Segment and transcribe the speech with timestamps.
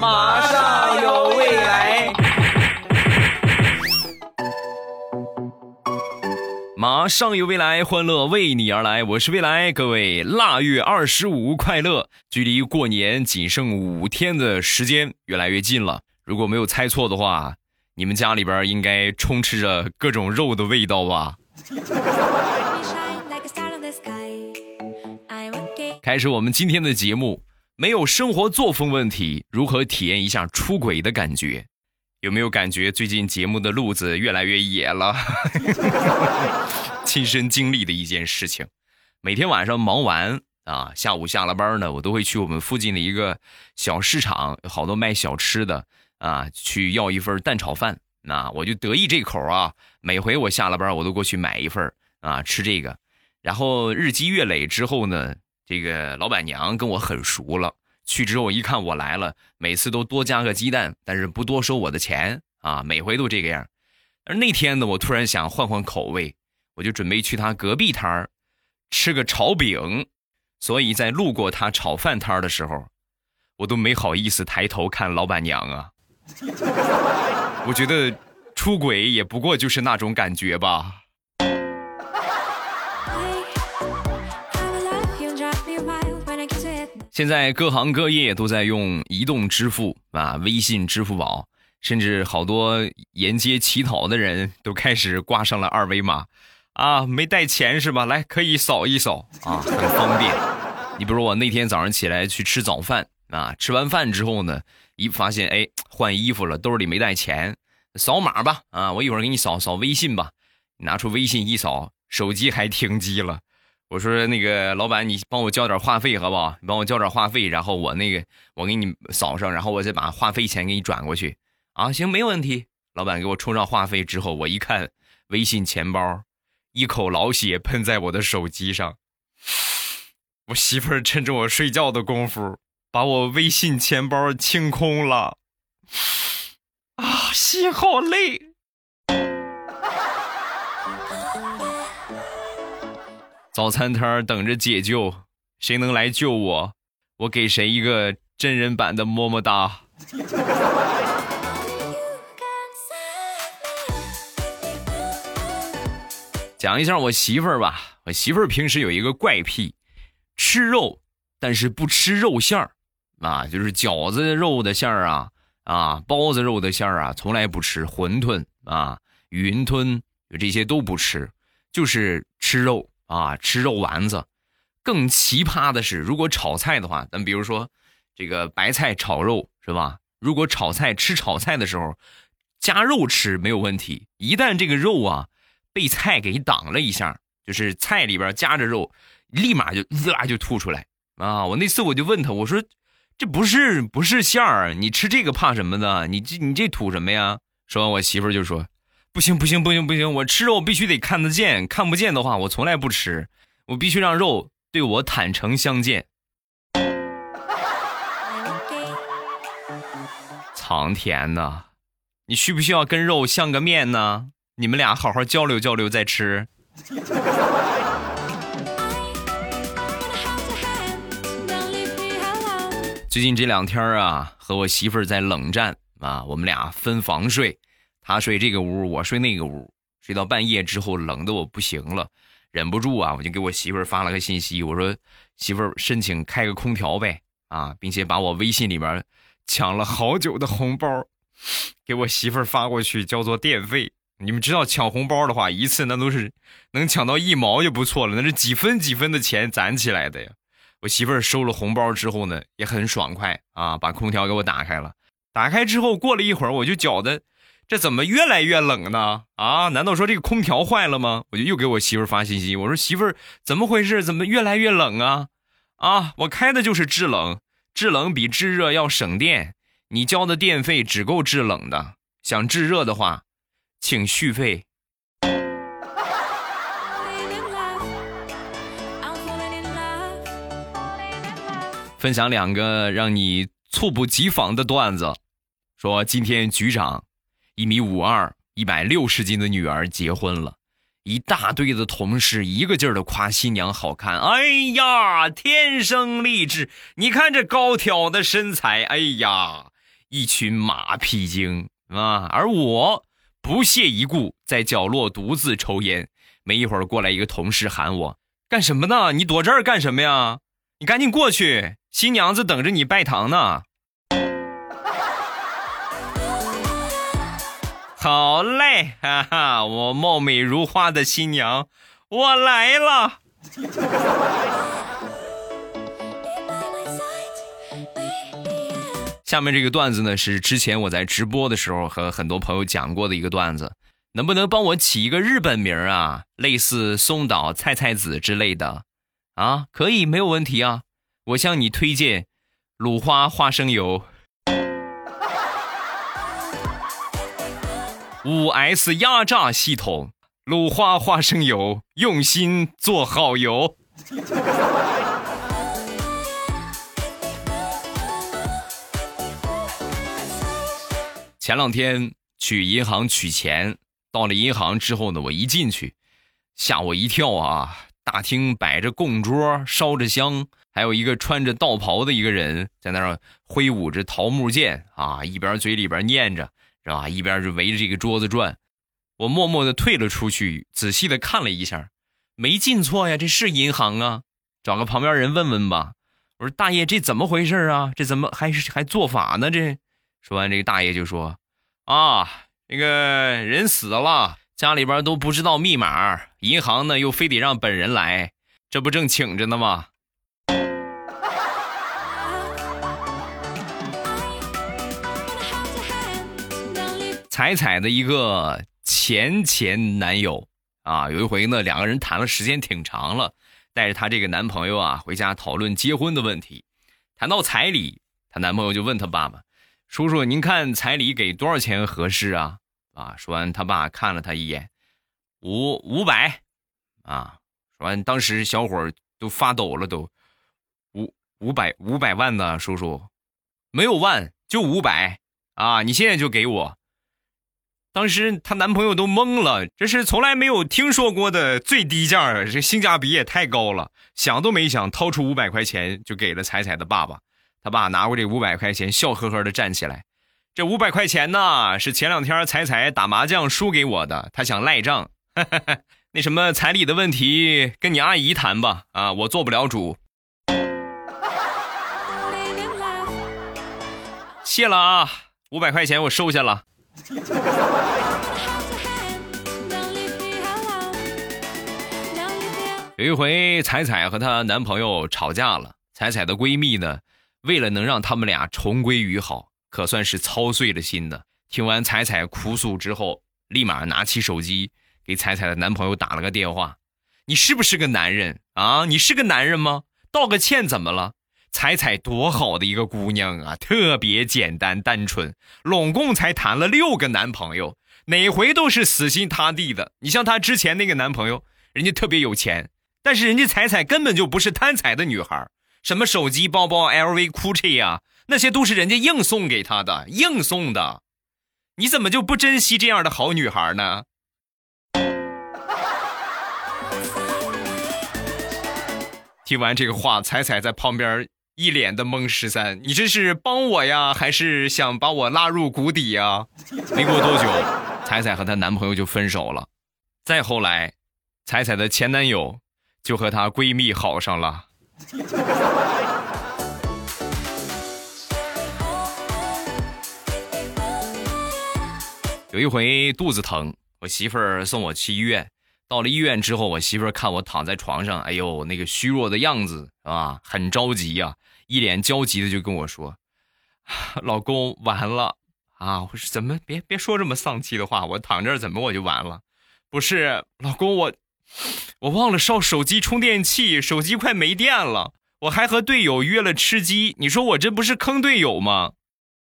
[0.00, 2.12] 马上有未来。
[6.76, 9.02] 马上有未来，欢乐为你而来。
[9.04, 12.08] 我是未来，各位腊月二十五快乐！
[12.30, 16.00] 距离过年仅剩五天的时间，越来越近了。
[16.24, 17.54] 如果没有猜错的话，
[17.94, 21.36] 你们家里边应该充斥着各种肉的味道吧？
[26.02, 27.42] 开始我们今天的节目，
[27.80, 31.64] 没有生活作风问题，如何体验一下出轨的感觉？
[32.20, 35.16] 有没有感觉最近节目的路子越来越野了？
[37.06, 38.66] 亲身经历的一件事情。
[39.22, 43.38] 每天晚上忙完啊，下午下了班呢，我都会去我们附近的一个
[43.76, 45.86] 小市场，好多卖小吃的
[46.18, 47.98] 啊，去要一份蛋炒饭。
[48.20, 51.90] 那我就得意这口啊，每回我下了班，我都过去买一份
[52.20, 52.98] 啊，吃这个。
[53.40, 55.34] 然后日积月累之后呢，
[55.70, 57.72] 这个老板娘跟我很熟了。
[58.04, 63.64] 去之后一看我来了，每次都多加个鸡蛋，但是不多收我的钱啊，每回都这个样。
[64.24, 66.34] 而那天呢，我突然想换换口味，
[66.74, 68.30] 我就准备去他隔壁摊儿
[68.90, 70.08] 吃个炒饼，
[70.58, 72.88] 所以在路过他炒饭摊儿的时候，
[73.58, 75.90] 我都没好意思抬头看老板娘啊。
[77.64, 78.12] 我觉得
[78.56, 80.96] 出轨也不过就是那种感觉吧。
[87.20, 91.46] 现在各行各业都在用移动支付啊，微信、支付宝，
[91.82, 92.78] 甚至好多
[93.12, 96.24] 沿街乞讨的人都开始挂上了二维码，
[96.72, 98.06] 啊，没带钱是吧？
[98.06, 100.34] 来，可以扫一扫啊， 很方便。
[100.98, 104.62] 你比如我那天早上起来去吃早饭啊，吃完饭之后呢，
[104.96, 107.54] 一发现哎换衣服了，兜里没带钱，
[107.96, 110.30] 扫码吧啊，我一会儿给你扫扫微信吧，
[110.78, 113.40] 拿出微信一扫，手机还停机了。
[113.90, 116.56] 我说那个老板，你帮我交点话费好不好？
[116.60, 118.24] 你帮我交点话费，然后我那个
[118.54, 121.36] 我给你扫上，然后我再把话费钱给你转过去。
[121.72, 122.66] 啊，行，没问题。
[122.94, 124.90] 老板给我充上话费之后，我一看
[125.30, 126.22] 微信钱包，
[126.70, 128.94] 一口老血喷在我的手机上。
[130.46, 132.58] 我媳妇趁着我睡觉的功夫，
[132.92, 135.36] 把我微信钱包清空了。
[136.94, 138.49] 啊，心好累。
[143.52, 145.12] 早餐摊等着解救，
[145.58, 146.72] 谁能来救我？
[147.16, 149.80] 我给谁一个真人版的么么哒？
[156.56, 159.74] 讲一下我媳妇儿吧，我媳妇儿平时有一个怪癖，
[160.36, 161.00] 吃肉，
[161.40, 162.70] 但是不吃肉馅儿，
[163.18, 165.30] 啊，就是饺子肉的馅儿啊，
[165.64, 169.00] 啊，包子肉的馅儿啊，从来不吃，馄饨啊，
[169.30, 170.00] 云吞
[170.38, 171.28] 这些都不吃，
[171.72, 172.88] 就是吃肉。
[173.10, 174.26] 啊，吃肉丸子，
[174.84, 177.68] 更奇葩的是，如果炒菜的话，咱比如说
[178.14, 179.98] 这个白菜炒肉是吧？
[180.20, 181.98] 如果炒菜吃炒菜的时候
[182.60, 185.26] 加肉吃没有问题，一旦这个肉啊
[185.72, 188.92] 被菜给挡了一下，就是菜里边夹着肉，
[189.26, 191.44] 立马就滋啦就吐出来啊！
[191.46, 192.62] 我那次我就问他，我说
[193.18, 196.06] 这不是不是馅儿，你吃这个怕什么的？
[196.06, 197.40] 你这你这吐什么呀？
[197.66, 198.66] 说完，我媳妇就说。
[199.12, 200.14] 不行不行不行不行！
[200.14, 203.28] 我吃肉必须得看得见，看不见的话我从来不吃。
[203.66, 206.06] 我必须让肉对我坦诚相见。
[210.54, 211.64] 苍天呐，
[212.26, 214.28] 你需不需要跟肉像个面呢？
[214.56, 216.46] 你们俩好好交流交流再吃。
[223.08, 227.58] 最近这两天啊，和我媳妇儿在冷战啊，我们俩分房睡。
[228.10, 232.08] 他睡这个屋，我睡那个屋，睡到半夜之后，冷的我不行了，
[232.50, 234.96] 忍不住啊，我就给我媳妇儿发了个信息，我说
[235.38, 237.20] ：“媳妇儿，申请开个空调呗，
[237.50, 239.04] 啊，并且把我微信里面
[239.46, 241.06] 抢了好久的红包，
[241.86, 243.92] 给我媳妇儿发过去，叫做电费。
[244.18, 246.32] 你们知道抢红包的话，一次那都是
[246.72, 250.32] 能抢到一毛就不错了，那是几分几分的钱攒起来的呀。
[250.80, 254.94] 我媳妇儿收了红包之后呢，也很爽快啊，把空调给我打开了。
[255.32, 257.22] 打开之后，过了一会儿，我就觉得。
[257.70, 259.26] 这怎么越来越冷呢？
[259.36, 261.22] 啊，难道说这个空调坏了吗？
[261.30, 263.14] 我就又给我媳妇儿发信息，我说媳妇儿
[263.44, 264.02] 怎么回事？
[264.02, 265.28] 怎么越来越冷啊？
[265.76, 267.38] 啊，我开的就是制冷，
[267.72, 269.54] 制冷比制热要省电，
[269.90, 271.94] 你交的电费只够制冷的，
[272.24, 273.22] 想制热的话，
[273.80, 274.64] 请续费。
[281.98, 285.14] 分享两个让你猝不及防的段子，
[285.76, 287.04] 说今天局长。
[287.60, 290.54] 一米五二、一百六十斤的女儿结婚了，
[291.02, 294.18] 一大堆的同事一个劲儿的夸新娘好看。
[294.18, 296.70] 哎呀，天生丽质！
[296.94, 299.66] 你看这高挑的身材，哎呀，
[300.08, 302.26] 一群马屁精啊！
[302.32, 303.04] 而我
[303.42, 306.08] 不屑一顾，在角落独自抽烟。
[306.44, 308.18] 没一会儿，过来一个同事喊我
[308.48, 309.12] ：“干什么呢？
[309.12, 310.38] 你躲这儿干什么呀？
[310.78, 313.64] 你赶紧过去，新娘子等着你拜堂呢。”
[318.02, 321.68] 好嘞，哈哈，我貌美如花的新娘，
[322.08, 323.18] 我来了。
[329.22, 333.74] 下面这个段子呢，是之前我在直播的时候和很多朋友讲过的一个段子，
[334.14, 336.22] 能不能帮我起一个日本名啊？
[336.36, 338.84] 类似松岛菜菜子之类的，
[339.34, 340.80] 啊，可以，没有问题啊。
[341.26, 342.24] 我向你推荐
[342.78, 344.06] 鲁花花生油。
[348.22, 350.12] 五 S 压榨系统，
[350.44, 353.78] 鲁花花生油，用心做好油。
[361.38, 363.78] 前两天去银行取钱，
[364.12, 365.94] 到了银行之后呢，我一进去，
[366.54, 367.86] 吓我一跳啊！
[368.04, 376.50] 大厅摆着供桌，烧着香，还有一个穿着道袍的一个人在那儿挥舞着桃木剑啊，一边嘴里边念着。
[376.90, 377.08] 是吧？
[377.08, 378.58] 一边就围着这个桌子转，
[379.18, 381.90] 我默默的退了出去，仔细的看了一下，
[382.34, 384.22] 没进错呀，这是银行啊。
[384.64, 385.92] 找个旁边人问问吧。
[386.38, 387.92] 我说大爷，这怎么回事啊？
[387.94, 389.50] 这怎么还是还做法呢？
[389.50, 389.78] 这
[390.20, 391.38] 说完，这个大爷就说
[391.86, 392.28] ：“啊，
[392.66, 398.32] 那个人死了，家里边都不知道密码，银行呢又非得让本人来，
[398.68, 399.86] 这不正请着呢吗？”
[407.30, 410.48] 彩彩的一个前前男友
[410.82, 413.34] 啊，有一回呢，两个人谈了时间挺长了，
[413.72, 416.64] 带着她这个男朋友啊回家讨论结婚的问题。
[417.14, 419.42] 谈到彩礼，她男朋友就问他爸爸
[419.86, 422.58] ：“叔叔，您看彩礼给多少钱合适啊？”
[422.94, 424.68] 啊，说完他爸看了他一眼，
[425.38, 426.42] 五五百，
[427.04, 427.38] 啊，
[427.78, 430.10] 说完当时小伙都发抖了，都
[430.94, 433.00] 五五百五百万呢，叔叔，
[433.70, 435.20] 没有万，就五百
[435.54, 436.79] 啊，你现在就给我。
[437.92, 442.44] 当时她男朋友都懵了，这是从来没有听说过的最低价啊！
[442.44, 447.18] 这性价比也太高了，想都没想，掏出五百块钱就给了彩彩的爸爸。
[447.62, 450.04] 他爸拿过这五百块钱，笑呵呵的站起来
[450.54, 455.10] ：“这五百块钱呢，是前两天彩彩打麻将输给我的，他想赖账。
[456.14, 459.96] 那什么彩礼的问题，跟你阿姨谈吧，啊，我做不了主。
[464.44, 465.10] 谢了啊，
[465.50, 466.62] 五百块钱我收下了。”
[472.98, 475.74] 有一回，彩彩和她男朋友吵架了。
[475.94, 476.98] 彩彩的闺蜜呢，
[477.42, 481.24] 为了能让他们俩重归于好，可算是操碎了心的。
[481.48, 484.70] 听完彩彩哭诉之后，立马拿起手机
[485.04, 486.76] 给彩彩的男朋友打了个电话
[487.26, 488.84] ：“你是不是个男人啊？
[488.84, 489.82] 你是个男人吗？
[490.12, 491.12] 道个歉怎么了？”
[491.52, 497.76] 彩彩多好的一个姑娘啊，特别简单单纯，拢共才谈了六个男朋友，
[498.06, 499.92] 哪回都是死心塌地的。
[500.00, 502.70] 你像她之前那个男朋友，人家特别有钱，
[503.02, 505.48] 但是人家彩彩根本就不是贪财的女孩，
[505.82, 511.02] 什么手机、包包、LV、GUCCI 呀，那些都是人家硬送给她的，硬送的。
[511.76, 514.04] 你怎么就不珍惜这样的好女孩呢？
[519.44, 521.28] 听完这个话，彩彩在旁边。
[521.60, 526.46] 一脸的懵，十三，你这是帮我呀，还是想把我拉入谷底呀？
[526.96, 527.46] 没过多久，
[528.06, 529.68] 彩彩和她男朋友就分手了。
[530.24, 530.94] 再后来，
[531.44, 532.60] 彩彩的前男友
[533.02, 534.68] 就和她闺蜜好上了。
[542.52, 545.46] 有一回肚子疼，我媳妇儿送我去医院。
[545.90, 551.34] 到了医院之后，我媳妇儿看我躺在床上，哎呦，那个虚弱的样子啊，很着急呀。
[551.66, 553.16] 一脸焦急的就跟我说
[554.22, 555.34] ：“老公，完了
[555.78, 556.02] 啊！
[556.02, 559.40] 我说怎么别别说这么丧气的话，我躺这儿怎么我就完了？
[559.90, 561.12] 不是，老公，我
[561.98, 565.14] 我忘了烧手机充电器，手机快没电了。
[565.40, 568.92] 我还和队友约了吃鸡，你说我这不是坑队友吗？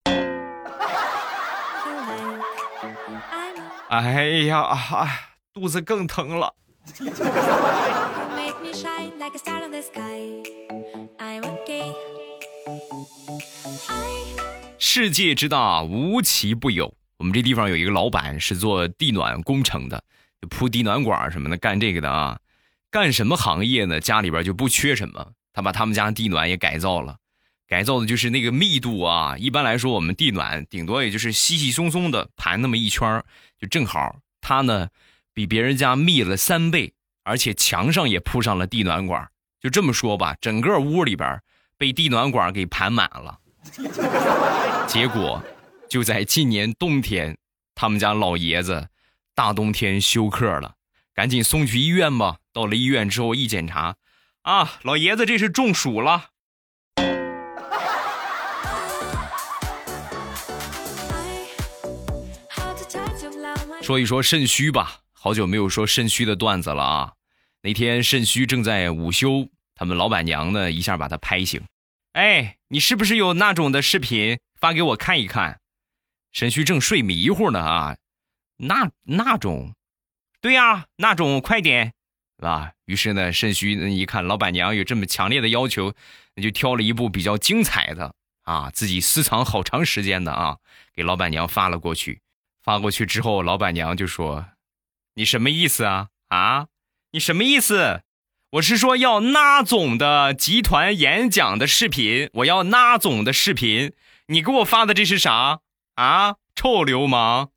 [3.90, 5.27] 哎呀啊，
[5.58, 6.54] 肚子更疼了。”
[14.78, 16.94] 世界之大，无奇不有。
[17.16, 20.04] 我们这地方有一个老板是做地暖工程的，
[20.40, 22.38] 就铺地暖管什么的，干这个的啊。
[22.88, 23.98] 干什么行业呢？
[23.98, 25.32] 家里边就不缺什么。
[25.52, 27.16] 他把他们家地暖也改造了，
[27.66, 29.36] 改造的就是那个密度啊。
[29.36, 33.24] 一般来说，我们地暖顶多也就是稀稀松松的盘那么一圈
[33.60, 34.20] 就正好。
[34.40, 34.88] 他呢，
[35.38, 36.92] 比别人家密了三倍，
[37.22, 39.30] 而且墙上也铺上了地暖管。
[39.60, 41.40] 就这么说吧，整个屋里边
[41.76, 43.38] 被地暖管给盘满了。
[44.88, 45.40] 结果
[45.88, 47.38] 就在今年冬天，
[47.76, 48.88] 他们家老爷子
[49.32, 50.74] 大冬天休克了，
[51.14, 52.38] 赶紧送去医院吧。
[52.52, 53.94] 到了医院之后一检查，
[54.42, 56.30] 啊，老爷子这是中暑了。
[63.80, 67.12] 说一说肾虚吧，好久没有说肾虚的段子了啊。
[67.62, 71.60] 那天肾虚正在午休，他们老板娘呢一下把他拍醒。
[72.12, 75.60] 哎，你是不是有那种的视频发给我看一看？
[76.30, 77.96] 肾虚正睡迷糊呢啊，
[78.58, 79.74] 那那种，
[80.40, 81.94] 对呀，那种快点，
[82.40, 82.72] 啊。
[82.84, 85.92] 于是呢，肾虚一看老板娘有这么强烈的要求，
[86.36, 90.58] 那就挑了一部比较精彩的啊，自己私藏好长时间的啊，
[90.94, 92.20] 给老板娘发了过去。
[92.62, 94.46] 发过去之后，老板娘就说
[95.18, 96.10] ：“你什么意思啊？
[96.28, 96.66] 啊，
[97.10, 98.02] 你什么意思？”
[98.52, 103.92] 我是说要那总的集团演讲的视频，我要那总的视频。
[104.28, 105.58] 你给我发的这是啥
[105.96, 106.36] 啊？
[106.54, 107.48] 臭流氓！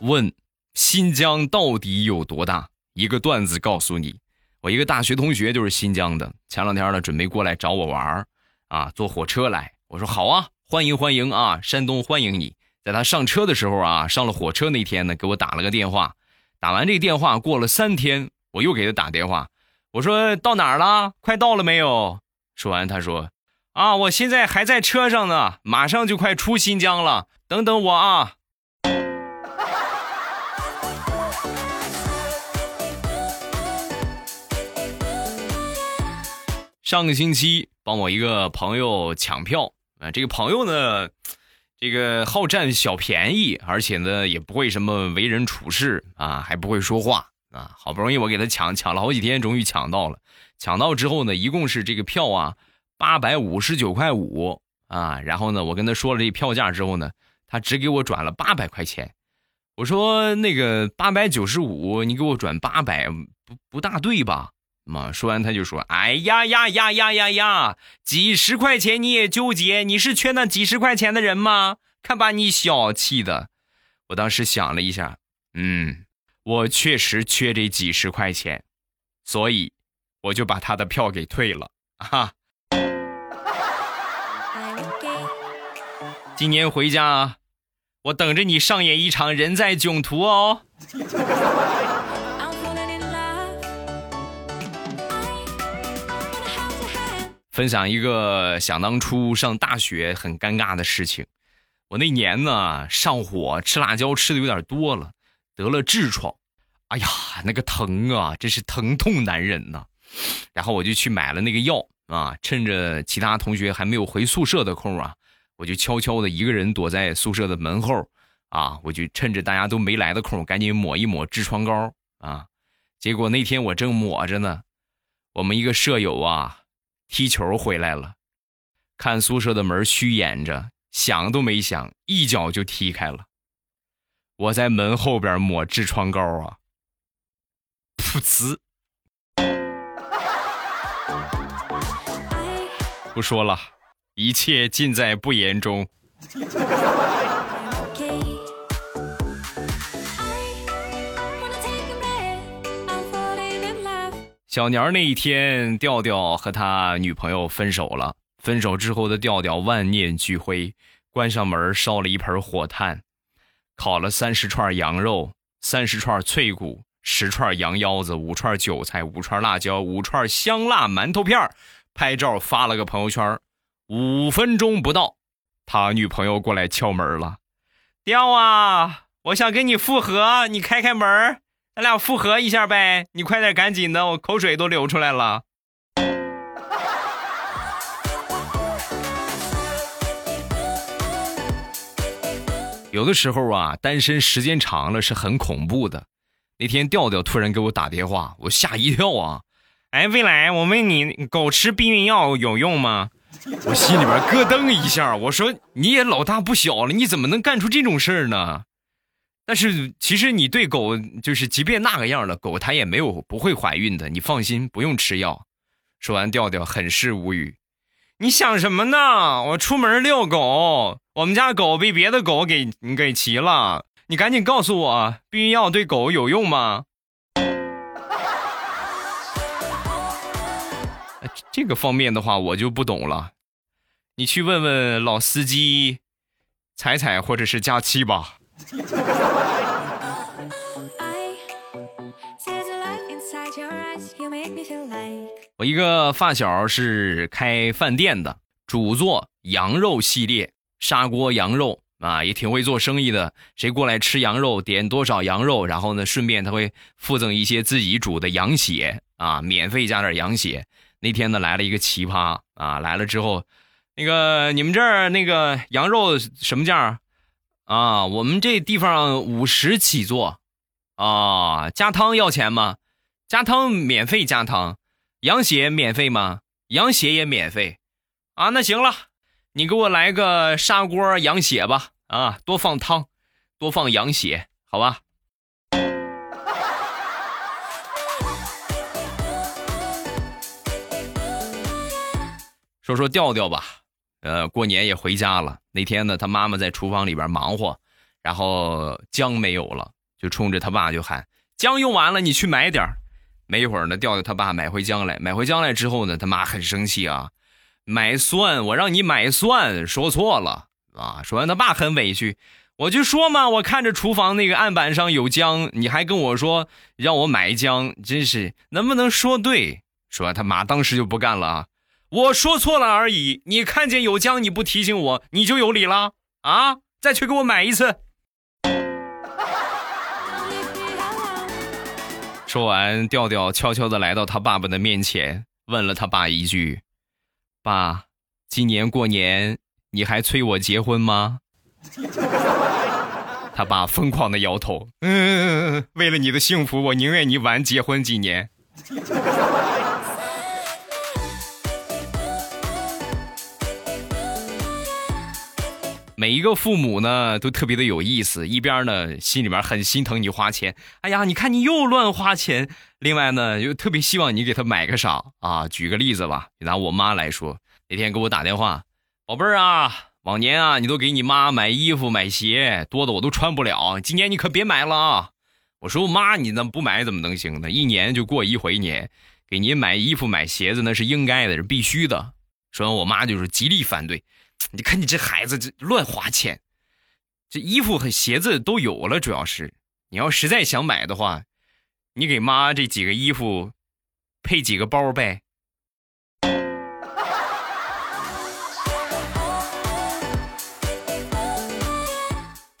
[0.00, 0.32] 问
[0.74, 2.68] 新疆到底有多大？
[2.94, 4.20] 一个段子告诉你，
[4.60, 8.24] 我一个大学同学就是新疆的，前两天呢准备过来找我玩儿，
[8.68, 9.72] 啊，坐火车来。
[9.88, 12.54] 我说好啊，欢迎欢迎啊，山东欢迎你。
[12.84, 16.14] 在他上车的时候啊，上了火车那天呢，给我打了个电话。
[16.60, 19.48] 打完这个电话，过了三天，我又给他打电话，
[19.92, 21.12] 我说到哪儿了？
[21.20, 22.20] 快到了没有？
[22.54, 23.30] 说完，他说
[23.72, 28.32] ：“啊，我现在还在车上呢，马上就快出新疆了，等等我啊。”
[36.82, 41.08] 上个星期帮我一个朋友抢票啊，这个朋友呢。
[41.80, 47.70] 这个好占小便宜，而且呢也不会什么为人处事啊，还不会说话啊。
[47.78, 50.18] 好不容易我给他抢抢了好几天，终于抢到了。
[50.58, 52.56] 抢到之后呢，一共是这个票啊
[52.98, 55.20] 八百五十九块五啊。
[55.20, 57.12] 然后呢，我跟他说了这票价之后呢，
[57.46, 59.14] 他只给我转了八百块钱。
[59.76, 64.50] 我说那个八百九十五，你给我转八百，不不大对吧？
[64.88, 69.82] 嘛，说完他就说：“哎呀呀呀呀呀呀，几十块钱你也纠结？
[69.84, 71.76] 你是缺那几十块钱的人吗？
[72.02, 73.50] 看把你小气的！”
[74.08, 75.18] 我当时想了一下，
[75.52, 76.06] 嗯，
[76.42, 78.64] 我确实缺这几十块钱，
[79.22, 79.72] 所以
[80.22, 81.70] 我就把他的票给退了。
[81.98, 82.32] 哈，
[86.34, 87.36] 今年回家，
[88.04, 90.62] 我等着你上演一场人在囧途哦。
[97.58, 101.26] 分享一个想当初上大学很尴尬的事情。
[101.88, 105.10] 我那年呢上火吃辣椒吃的有点多了，
[105.56, 106.32] 得了痔疮。
[106.86, 107.08] 哎呀，
[107.44, 109.84] 那个疼啊，真是疼痛难忍呐。
[110.54, 115.16] 然后我就去买了那个药啊，趁着其他同学还没有回宿舍的空啊，
[115.56, 118.08] 我就悄悄的一个人躲在宿舍的门后
[118.50, 122.46] 啊，我就趁着大家都没来的空，赶紧抹一抹痔疮膏啊。
[123.00, 124.62] 结果那天我正抹着呢，
[125.32, 126.60] 我们一个舍友啊。
[127.08, 128.14] 踢球回来了，
[128.96, 133.24] 看宿舍的门虚掩着，想都没想，一脚就踢开了。
[134.36, 136.58] 我在门后边抹痔疮膏啊，
[137.96, 138.58] 噗呲！
[143.14, 143.58] 不说了，
[144.14, 145.88] 一切尽在不言中。
[154.48, 158.16] 小年那一天，调调和他女朋友分手了。
[158.38, 160.74] 分手之后的调调万念俱灰，
[161.10, 163.02] 关上门烧了一盆火炭，
[163.76, 171.50] 烤了三十串羊肉、三十串脆骨、十串羊腰子、五串韭菜、五串辣椒、五串香辣馒头片
[171.92, 173.38] 拍照发了个朋友圈。
[173.88, 175.16] 五分钟不到，
[175.66, 177.36] 他女朋友过来敲门了
[178.02, 181.42] ：“调啊，我想跟你复合，你开开门。”
[181.78, 185.42] 咱俩复合一下呗，你快点，赶紧的，我口水都流出来了。
[192.90, 196.06] 有的时候啊，单身时间长了是很恐怖的。
[196.58, 199.42] 那天调调突然给我打电话，我吓一跳啊！
[199.92, 203.10] 哎，未来，我问你，狗吃避孕药有用吗？
[203.66, 208.62] 我心里边咯噔一下，我说你也老大不小了，你怎么能干出这种事儿呢？
[209.48, 215.46] 但是其实你对狗就是，即便那个样的狗，它也没有不会怀孕的，你放心，不用吃药。
[215.98, 217.56] 说完，调调很是无语。
[218.18, 219.42] 你想什么呢？
[219.44, 223.86] 我出门遛狗，我们家狗被别的狗给给骑了。
[224.08, 226.84] 你赶紧告诉我，避孕药对狗有用吗？
[231.50, 233.30] 这个方面的话，我就不懂了。
[234.16, 236.00] 你去问问老司机，
[236.76, 238.34] 彩彩或者是佳期吧。
[245.56, 253.32] 我一个发小是开饭店的，主做羊肉系列，砂锅羊肉啊，也挺会做生意的。
[253.56, 260.64] 谁过来吃羊肉，点多少羊肉，然后呢，顺便他会附赠一些自己煮的羊血啊，免费加点羊血。
[261.00, 263.44] 那天呢，来了一个奇葩啊，来了之后，
[263.96, 267.00] 那个你们这儿那个羊肉什么价
[267.68, 268.06] 啊？
[268.06, 270.40] 我们这地方五十起做，
[270.96, 272.76] 啊，加汤要钱吗？
[273.28, 274.78] 加汤免费加汤，
[275.20, 276.40] 羊血免费吗？
[276.68, 277.78] 羊血也免费，
[278.34, 278.94] 啊，那行了，
[279.52, 283.06] 你给我来个砂锅羊血吧，啊，多放汤，
[283.58, 285.00] 多放羊血，好吧。
[292.80, 293.64] 说说调调吧，
[294.20, 295.58] 呃，过年也回家了。
[295.72, 297.78] 那天呢，他妈妈在厨房里边忙活，
[298.22, 302.84] 然后姜没有了，就冲着他爸就喊：“姜用完了，你去买点
[303.46, 307.30] 没一会儿呢，调调他爸买回姜来，买回姜来之后呢，他妈很生气啊，
[307.84, 311.22] 买蒜，我让你买蒜，说错了啊。
[311.22, 312.36] 说完，他爸很委屈，
[312.76, 319.82] 我就说嘛，我看着厨房那个案板上有姜，你还跟我说让我买姜，真是能不能说对？
[320.10, 321.66] 说完，他妈当时就不干了啊。
[322.10, 326.76] 我说错了而已，你看见有姜你不提醒我，你就有理了啊！
[327.02, 327.96] 再去给我买一次。
[332.46, 336.80] 说完，调调悄悄的来到他爸爸的面前，问了他爸一句
[337.62, 338.04] ：“爸，
[338.48, 339.58] 今年过年
[339.90, 341.40] 你还催我结婚吗？”
[343.54, 348.48] 他爸疯狂的摇头：“嗯，为了你的幸福，我宁愿你晚结婚几年。”
[356.20, 358.48] 每一个父母呢，都特别的有意思。
[358.48, 362.66] 一边呢，心里边很心疼你花钱，哎呀，你看你又乱花钱；
[362.98, 365.68] 另外呢，又特别希望你给他买个啥啊？
[365.68, 368.82] 举个例子吧，拿我妈来说，那天给我打电话，
[369.26, 375.30] 宝贝儿啊，往年啊，你都给你妈买衣服买鞋，多的我都穿不了，今年你可别买了啊！
[375.82, 377.70] 我说我妈，你那不买怎么能行呢？
[377.70, 379.08] 一年就过一回年，
[379.48, 382.32] 给您买衣服买鞋子那是应该的，是必须的。
[382.72, 384.24] 说完，我妈就是极力反对。
[384.72, 386.60] 你看你这孩子这乱花钱，
[387.48, 389.74] 这衣服和鞋子都有了，主要是
[390.10, 391.44] 你要实在想买的话，
[392.14, 393.72] 你给妈这几个衣服
[394.42, 395.42] 配几个包呗。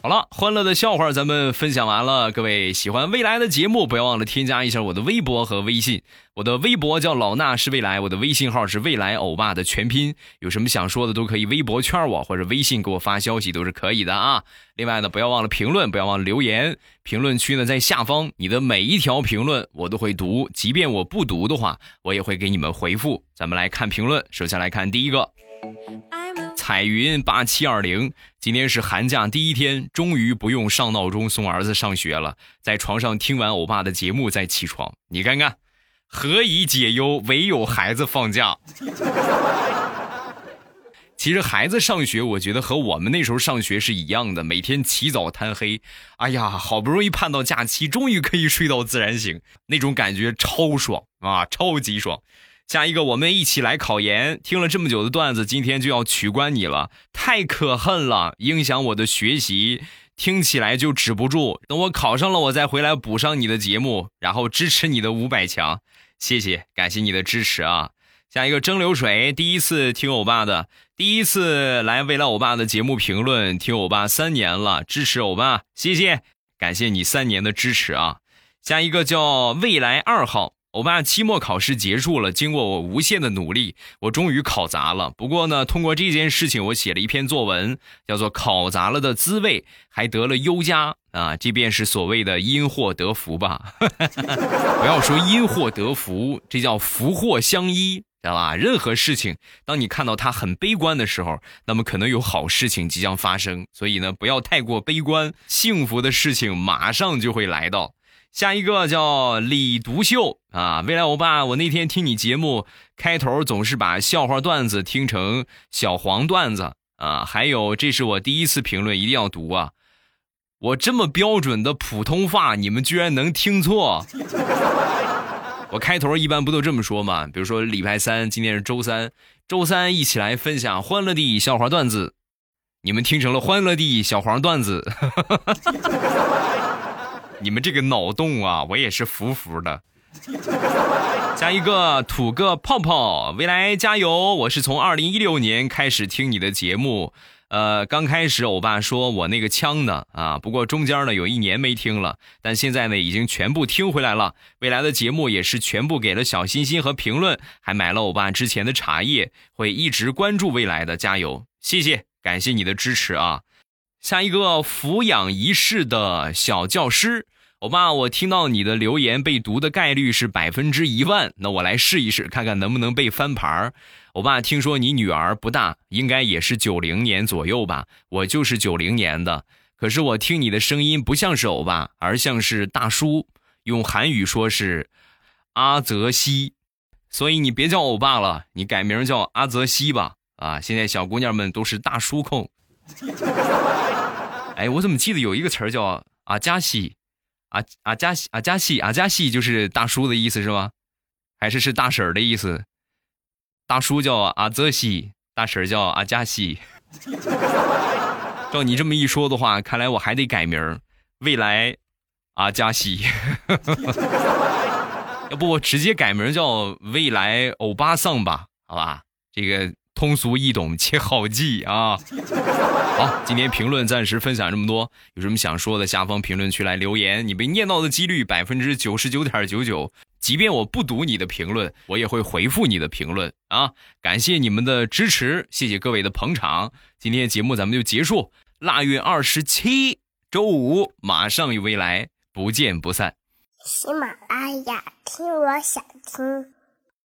[0.08, 2.32] 好了，欢乐的笑话咱们分享完了。
[2.32, 6.00] 各位喜欢未来的节目，不要忘了添加一下我的微博和微信。
[6.32, 10.14] 我的微博叫老衲是未来，我的微信号是未来欧巴的全拼。
[10.38, 14.44] 有什么想说的都可以微博圈我，或者微信给我发消息都是可以的啊。
[14.76, 16.78] 另外呢，不要忘了评论，不要忘了留言。
[17.02, 23.22] 评论区呢在下方，你的每一条评论我都会读，即便我不读的话，我也会给你们回复。
[23.34, 25.28] 咱们来看评论，首先来看第一个。
[26.68, 34.92] 彩云八七二零，今天是寒假第一天，终于不用上闹钟送儿子上学了，在床上听完欧巴的节目再起床。
[35.08, 35.56] 你看看，
[36.06, 38.58] 何以解忧，唯有孩子放假。
[41.16, 45.80] 其实孩子上学，我觉得和我们那时候上学是一样的，每天起早贪黑。
[46.18, 52.20] 哎呀，好不容易盼到假期，终于可以睡到自然醒，那种感觉超爽啊，超级爽。
[52.68, 54.38] 下一个，我们一起来考研。
[54.44, 59.80] 听了这么久的段子，今天就要取关你了，太可恨了，影响我的学习，
[60.16, 61.62] 听起来就止不住。
[61.66, 65.80] 等我考上了，我再回来补上你的节目，然后支持你的五百强。
[66.18, 67.92] 谢谢，感谢你的支持啊！
[68.30, 76.20] 下一个蒸馏水，第一次听欧巴的，第一次来未来欧巴的节目评论，听欧巴三年了，支持欧巴，谢谢，
[76.58, 78.18] 感谢你三年的支持啊！
[78.62, 80.57] 下一个叫未来二号。
[80.72, 85.10] 欧巴期末考试结束了，经过我无限的努力，我终于考砸了。
[85.16, 91.36] 不过呢，通过这件事情，我写了一篇作文，叫做《考砸了的滋味》，还得了优加啊！
[91.38, 93.76] 这便是所谓的因祸得福吧？
[93.80, 98.54] 不要说因祸得福，这叫福祸相依知道吧？
[98.54, 103.66] 任何事情，当你看到它很悲观的时候，那么可能有好事情即将发生。
[103.72, 107.94] 所以呢，不要太过悲观，幸福的事情马上就会来到。
[108.32, 119.70] 下一个叫李独秀啊，未来欧巴，我那天听你节目开头总是把笑话段子听成小黄段子啊，还有这是我第一次评论，一定要读啊！
[120.60, 124.06] 我这么标准的普通话，你们居然能听错？
[125.70, 127.26] 我开头一般不都这么说吗？
[127.26, 129.10] 比如说礼拜三，今天是周三，
[129.46, 132.14] 周三一起来分享欢乐的笑话段子，
[132.82, 134.84] 你们听成了欢乐的小黄段子。
[137.40, 139.82] 你们这个脑洞啊，我也是服服的。
[141.36, 144.34] 加一个吐个泡泡，未来加油！
[144.34, 147.12] 我是从二零一六年开始听你的节目，
[147.48, 154.34] 呃，刚开始欧巴说我那个腔呢啊，不过中间呢有一年没听了，但现在呢已经全部听回来了。
[154.58, 161.44] 未来的节目也是全部给了小心心和评论，还买了欧巴之前的茶叶，会一直关注未来的，加油！
[161.60, 163.42] 谢谢，感谢你的支持啊！
[164.00, 167.26] 下一个抚养一世的小教师，
[167.58, 173.74] 欧巴，我听到你的留言被读的概率是百分之一万，那我来试一试，看看能不能被翻盘儿。
[174.12, 177.86] 欧巴，听说你女儿不大，应该也是九零年左右吧？
[178.08, 179.44] 我就是九零年的，
[179.76, 183.26] 可是我听你的声音不像是欧巴，而像是大叔，
[183.64, 184.88] 用韩语说是
[185.54, 186.54] 阿泽西，
[187.10, 190.14] 所以你别叫欧巴了，你改名叫阿泽西吧。
[190.36, 192.48] 啊，现在小姑娘们都是大叔控。
[194.58, 196.96] 哎，我怎么记得有一个词儿叫阿加西，
[197.50, 200.72] 阿阿加西阿加西阿加西，就是大叔的意思是吗？
[201.38, 202.64] 还是是大婶儿的意思？
[203.68, 206.58] 大叔叫阿泽西，大婶儿叫阿加西。
[208.50, 210.80] 照你这么一说的话，看来我还得改名儿，
[211.20, 211.76] 未来
[212.34, 213.06] 阿加西。
[215.30, 218.46] 要不我直接改名叫未来欧巴桑吧？
[218.66, 219.72] 好吧，这个。
[219.98, 221.98] 通俗易懂且好记啊！
[222.96, 227.26] 好，今天评论暂时分享这么多，有什么想说的，下方评论区来留言。
[227.26, 233.72] 你被念到的几率百分之九十九点九九，即便我不读你的评论，我也会回复你的评论啊！
[234.00, 236.72] 感谢你们的支持，谢谢各位的捧场。
[237.00, 238.30] 今天节目咱们就结束，
[238.60, 239.98] 腊月二十七
[240.30, 243.16] 周五马上与未来，不见不散。
[243.64, 246.54] 喜马拉雅，听我想听。